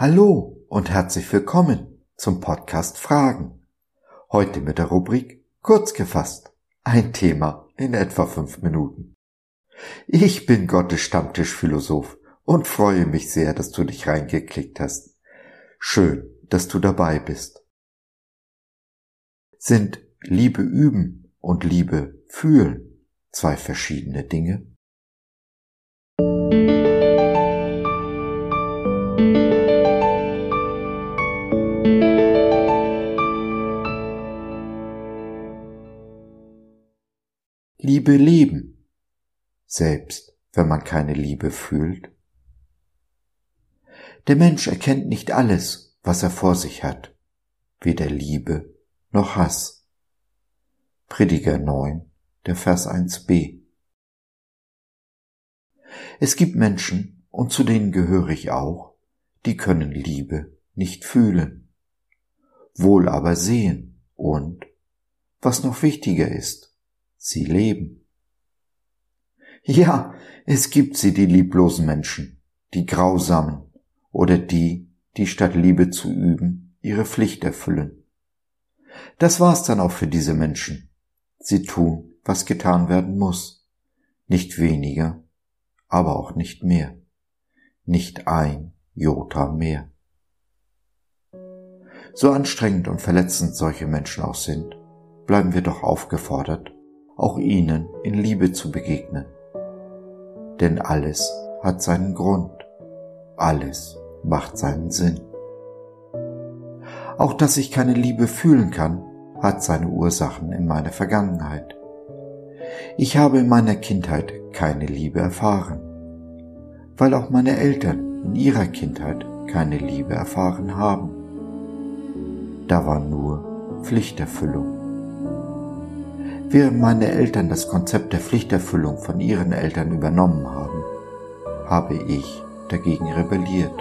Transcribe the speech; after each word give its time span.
Hallo 0.00 0.64
und 0.68 0.90
herzlich 0.90 1.32
willkommen 1.32 2.04
zum 2.16 2.38
Podcast 2.40 2.98
Fragen. 2.98 3.66
Heute 4.30 4.60
mit 4.60 4.78
der 4.78 4.84
Rubrik 4.84 5.44
Kurz 5.60 5.92
gefasst. 5.92 6.52
Ein 6.84 7.12
Thema 7.12 7.68
in 7.76 7.94
etwa 7.94 8.26
fünf 8.26 8.62
Minuten. 8.62 9.16
Ich 10.06 10.46
bin 10.46 10.68
Gottes 10.68 11.00
Stammtischphilosoph 11.00 12.16
und 12.44 12.68
freue 12.68 13.06
mich 13.06 13.32
sehr, 13.32 13.54
dass 13.54 13.72
du 13.72 13.82
dich 13.82 14.06
reingeklickt 14.06 14.78
hast. 14.78 15.16
Schön, 15.80 16.30
dass 16.44 16.68
du 16.68 16.78
dabei 16.78 17.18
bist. 17.18 17.66
Sind 19.58 20.00
Liebe 20.20 20.62
üben 20.62 21.34
und 21.40 21.64
Liebe 21.64 22.22
fühlen 22.28 23.04
zwei 23.32 23.56
verschiedene 23.56 24.22
Dinge? 24.22 24.64
Liebe 37.88 38.18
leben, 38.18 38.84
selbst 39.64 40.36
wenn 40.52 40.68
man 40.68 40.84
keine 40.84 41.14
Liebe 41.14 41.50
fühlt. 41.50 42.10
Der 44.26 44.36
Mensch 44.36 44.66
erkennt 44.66 45.06
nicht 45.06 45.32
alles, 45.32 45.96
was 46.02 46.22
er 46.22 46.28
vor 46.28 46.54
sich 46.54 46.84
hat, 46.84 47.16
weder 47.80 48.10
Liebe 48.10 48.74
noch 49.10 49.36
Hass. 49.36 49.86
Prediger 51.08 51.56
9, 51.56 52.10
der 52.44 52.56
Vers 52.56 52.86
1b. 52.86 53.62
Es 56.20 56.36
gibt 56.36 56.56
Menschen, 56.56 57.26
und 57.30 57.52
zu 57.52 57.64
denen 57.64 57.90
gehöre 57.90 58.28
ich 58.28 58.50
auch, 58.50 58.98
die 59.46 59.56
können 59.56 59.92
Liebe 59.92 60.58
nicht 60.74 61.06
fühlen, 61.06 61.72
wohl 62.74 63.08
aber 63.08 63.34
sehen 63.34 64.02
und, 64.14 64.66
was 65.40 65.62
noch 65.62 65.82
wichtiger 65.82 66.28
ist, 66.28 66.67
sie 67.18 67.44
leben. 67.44 68.06
Ja, 69.62 70.14
es 70.46 70.70
gibt 70.70 70.96
sie, 70.96 71.12
die 71.12 71.26
lieblosen 71.26 71.84
Menschen, 71.84 72.40
die 72.72 72.86
grausamen 72.86 73.70
oder 74.12 74.38
die, 74.38 74.88
die 75.16 75.26
statt 75.26 75.54
Liebe 75.54 75.90
zu 75.90 76.10
üben, 76.10 76.76
ihre 76.80 77.04
Pflicht 77.04 77.44
erfüllen. 77.44 78.04
Das 79.18 79.40
war's 79.40 79.64
dann 79.64 79.80
auch 79.80 79.92
für 79.92 80.06
diese 80.06 80.32
Menschen. 80.32 80.88
Sie 81.38 81.64
tun, 81.64 82.14
was 82.24 82.46
getan 82.46 82.88
werden 82.88 83.18
muss. 83.18 83.68
Nicht 84.26 84.58
weniger, 84.58 85.22
aber 85.88 86.16
auch 86.16 86.34
nicht 86.34 86.62
mehr. 86.62 86.96
Nicht 87.84 88.26
ein 88.26 88.72
Jota 88.94 89.52
mehr. 89.52 89.90
So 92.14 92.32
anstrengend 92.32 92.88
und 92.88 93.00
verletzend 93.00 93.54
solche 93.54 93.86
Menschen 93.86 94.24
auch 94.24 94.34
sind, 94.34 94.76
bleiben 95.26 95.54
wir 95.54 95.62
doch 95.62 95.82
aufgefordert, 95.82 96.72
auch 97.18 97.36
ihnen 97.36 97.88
in 98.04 98.14
Liebe 98.14 98.52
zu 98.52 98.70
begegnen. 98.70 99.26
Denn 100.60 100.80
alles 100.80 101.30
hat 101.62 101.82
seinen 101.82 102.14
Grund, 102.14 102.52
alles 103.36 103.98
macht 104.22 104.56
seinen 104.56 104.90
Sinn. 104.90 105.20
Auch 107.18 107.34
dass 107.34 107.56
ich 107.56 107.72
keine 107.72 107.94
Liebe 107.94 108.28
fühlen 108.28 108.70
kann, 108.70 109.02
hat 109.42 109.62
seine 109.62 109.88
Ursachen 109.88 110.52
in 110.52 110.66
meiner 110.66 110.90
Vergangenheit. 110.90 111.76
Ich 112.96 113.16
habe 113.16 113.38
in 113.38 113.48
meiner 113.48 113.74
Kindheit 113.74 114.32
keine 114.52 114.86
Liebe 114.86 115.20
erfahren, 115.20 115.80
weil 116.96 117.14
auch 117.14 117.30
meine 117.30 117.56
Eltern 117.56 118.24
in 118.24 118.36
ihrer 118.36 118.66
Kindheit 118.66 119.26
keine 119.48 119.78
Liebe 119.78 120.14
erfahren 120.14 120.76
haben. 120.76 121.10
Da 122.68 122.86
war 122.86 123.00
nur 123.00 123.80
Pflichterfüllung. 123.82 124.77
Während 126.50 126.80
meine 126.80 127.10
Eltern 127.12 127.50
das 127.50 127.68
Konzept 127.68 128.14
der 128.14 128.20
Pflichterfüllung 128.20 128.96
von 128.96 129.20
ihren 129.20 129.52
Eltern 129.52 129.92
übernommen 129.92 130.48
haben, 130.48 130.82
habe 131.66 131.94
ich 131.94 132.42
dagegen 132.70 133.12
rebelliert. 133.12 133.74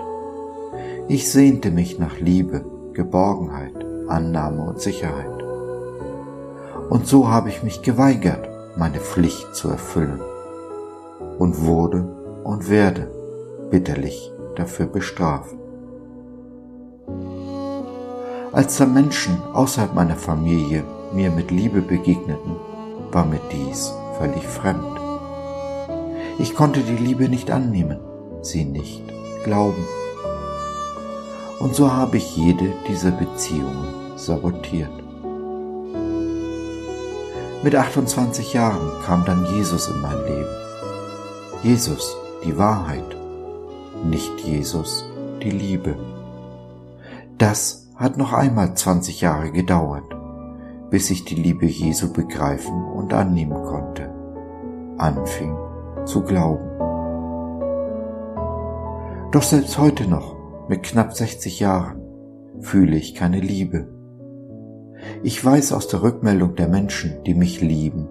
Ich 1.08 1.32
sehnte 1.32 1.72
mich 1.72 1.98
nach 1.98 2.20
Liebe, 2.20 2.66
Geborgenheit, 2.92 3.74
Annahme 4.10 4.64
und 4.64 4.82
Sicherheit. 4.82 5.42
Und 6.90 7.08
so 7.08 7.30
habe 7.30 7.48
ich 7.48 7.64
mich 7.64 7.84
geweigert, 7.84 8.50
meine 8.76 9.00
Pflicht 9.00 9.56
zu 9.56 9.70
erfüllen 9.70 10.20
und 11.40 11.66
wurde 11.66 12.04
und 12.44 12.70
werde 12.70 13.10
bitterlich 13.70 14.30
dafür 14.58 14.88
bestraft. 14.88 15.56
Als 18.52 18.76
da 18.76 18.86
Menschen 18.86 19.42
außerhalb 19.54 19.94
meiner 19.94 20.16
Familie 20.18 20.84
mir 21.14 21.32
mit 21.32 21.52
Liebe 21.52 21.82
begegneten, 21.82 22.56
war 23.12 23.26
mir 23.26 23.40
dies 23.52 23.94
völlig 24.18 24.44
fremd. 24.44 25.00
Ich 26.40 26.56
konnte 26.56 26.82
die 26.82 26.98
Liebe 26.98 27.30
nicht 27.30 27.52
annehmen, 27.52 28.00
sie 28.42 28.66
nicht 28.66 29.02
glauben. 29.44 29.86
Und 31.60 31.76
so 31.76 31.92
habe 31.92 32.18
ich 32.18 32.38
jede 32.38 32.74
dieser 32.88 33.12
Beziehungen 33.12 33.88
sabotiert. 34.16 34.92
Mit 37.64 37.76
28 37.76 38.54
Jahren 38.54 38.92
kam 39.06 39.26
dann 39.26 39.46
Jesus 39.56 39.88
in 39.88 40.02
mein 40.02 40.24
Leben. 40.26 40.56
Jesus, 41.64 42.16
die 42.44 42.58
Wahrheit, 42.58 43.16
nicht 44.06 44.40
Jesus, 44.42 45.06
die 45.42 45.50
Liebe. 45.50 45.96
Das 47.40 47.88
hat 47.96 48.18
noch 48.18 48.34
einmal 48.34 48.76
20 48.76 49.22
Jahre 49.22 49.52
gedauert 49.52 50.17
bis 50.90 51.10
ich 51.10 51.26
die 51.26 51.36
Liebe 51.36 51.66
Jesu 51.66 52.12
begreifen 52.14 52.84
und 52.86 53.14
annehmen 53.14 53.62
konnte, 53.64 54.10
anfing 54.98 55.56
zu 56.06 56.22
glauben. 56.22 56.70
Doch 59.32 59.44
selbst 59.44 59.78
heute 59.78 60.08
noch, 60.08 60.36
mit 60.70 60.84
knapp 60.84 61.14
60 61.14 61.60
Jahren, 61.60 62.02
fühle 62.60 62.96
ich 62.96 63.16
keine 63.16 63.40
Liebe. 63.40 63.88
Ich 65.24 65.44
weiß 65.44 65.74
aus 65.74 65.88
der 65.88 66.02
Rückmeldung 66.02 66.56
der 66.56 66.68
Menschen, 66.68 67.24
die 67.26 67.34
mich 67.34 67.62
lieben, 67.62 68.08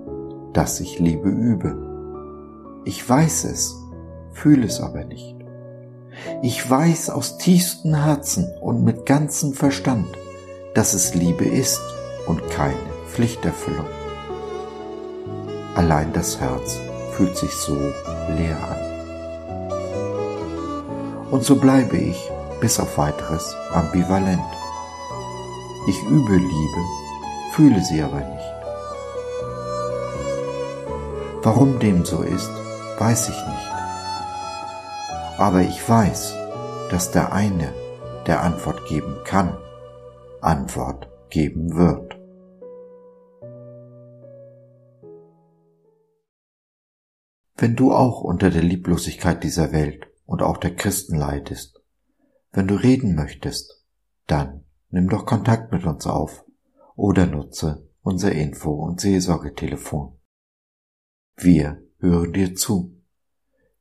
dass 0.53 0.81
ich 0.81 0.99
Liebe 0.99 1.29
übe. 1.29 2.83
Ich 2.85 3.09
weiß 3.09 3.45
es, 3.45 3.75
fühle 4.33 4.67
es 4.67 4.81
aber 4.81 5.05
nicht. 5.05 5.37
Ich 6.43 6.69
weiß 6.69 7.11
aus 7.11 7.39
tiefstem 7.39 7.95
Herzen 7.95 8.47
und 8.61 8.85
mit 8.85 9.07
ganzem 9.07 9.53
Verstand, 9.53 10.07
dass 10.75 10.95
es 10.95 11.15
Liebe 11.15 11.45
ist 11.45 11.81
und 12.27 12.51
keine 12.51 12.77
Pflichterfüllung. 13.09 13.87
Allein 15.75 16.13
das 16.13 16.41
Herz 16.41 16.79
fühlt 17.13 17.37
sich 17.37 17.55
so 17.55 17.77
leer 18.37 18.57
an. 18.57 18.87
Und 21.31 21.45
so 21.45 21.57
bleibe 21.57 21.97
ich 21.97 22.31
bis 22.61 22.79
auf 22.81 22.99
weiteres 22.99 23.55
ambivalent. 23.73 24.41
Ich 25.89 26.03
übe 26.05 26.37
Liebe, 26.37 26.81
fühle 27.53 27.83
sie 27.83 28.03
aber 28.03 28.21
nicht. 28.21 28.53
Warum 31.43 31.79
dem 31.79 32.05
so 32.05 32.23
ist, 32.23 32.51
weiß 32.99 33.29
ich 33.29 33.47
nicht. 33.47 33.73
Aber 35.39 35.61
ich 35.61 35.89
weiß, 35.89 36.35
dass 36.91 37.11
der 37.13 37.33
eine, 37.33 37.73
der 38.27 38.43
Antwort 38.43 38.87
geben 38.87 39.19
kann, 39.25 39.57
Antwort 40.41 41.09
geben 41.31 41.77
wird. 41.77 42.16
Wenn 47.57 47.75
du 47.75 47.93
auch 47.93 48.21
unter 48.21 48.51
der 48.51 48.63
Lieblosigkeit 48.63 49.43
dieser 49.43 49.73
Welt 49.73 50.07
und 50.27 50.43
auch 50.43 50.59
der 50.59 50.77
Christen 50.77 51.17
leidest, 51.17 51.83
wenn 52.53 52.69
du 52.69 52.75
reden 52.75 53.15
möchtest, 53.15 53.83
dann 54.27 54.65
nimm 54.91 55.09
doch 55.09 55.25
Kontakt 55.25 55.73
mit 55.73 55.87
uns 55.87 56.07
auf 56.07 56.45
oder 56.97 57.27
nutze 57.27 57.89
unser 58.03 58.33
Info- 58.33 58.85
und 58.85 59.01
Seelsorgetelefon. 59.01 60.19
Wir 61.37 61.83
hören 61.99 62.33
dir 62.33 62.55
zu, 62.55 63.03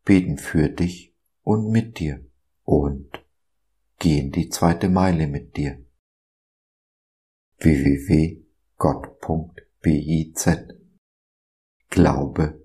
beten 0.03 0.37
für 0.37 0.69
dich 0.69 1.13
und 1.41 1.69
mit 1.69 1.99
dir 1.99 2.25
und 2.63 3.23
gehen 3.99 4.31
die 4.31 4.49
zweite 4.49 4.89
Meile 4.89 5.27
mit 5.27 5.57
dir. 5.57 5.85
www.gott.biz 7.59 8.45
Glaube 11.89 12.64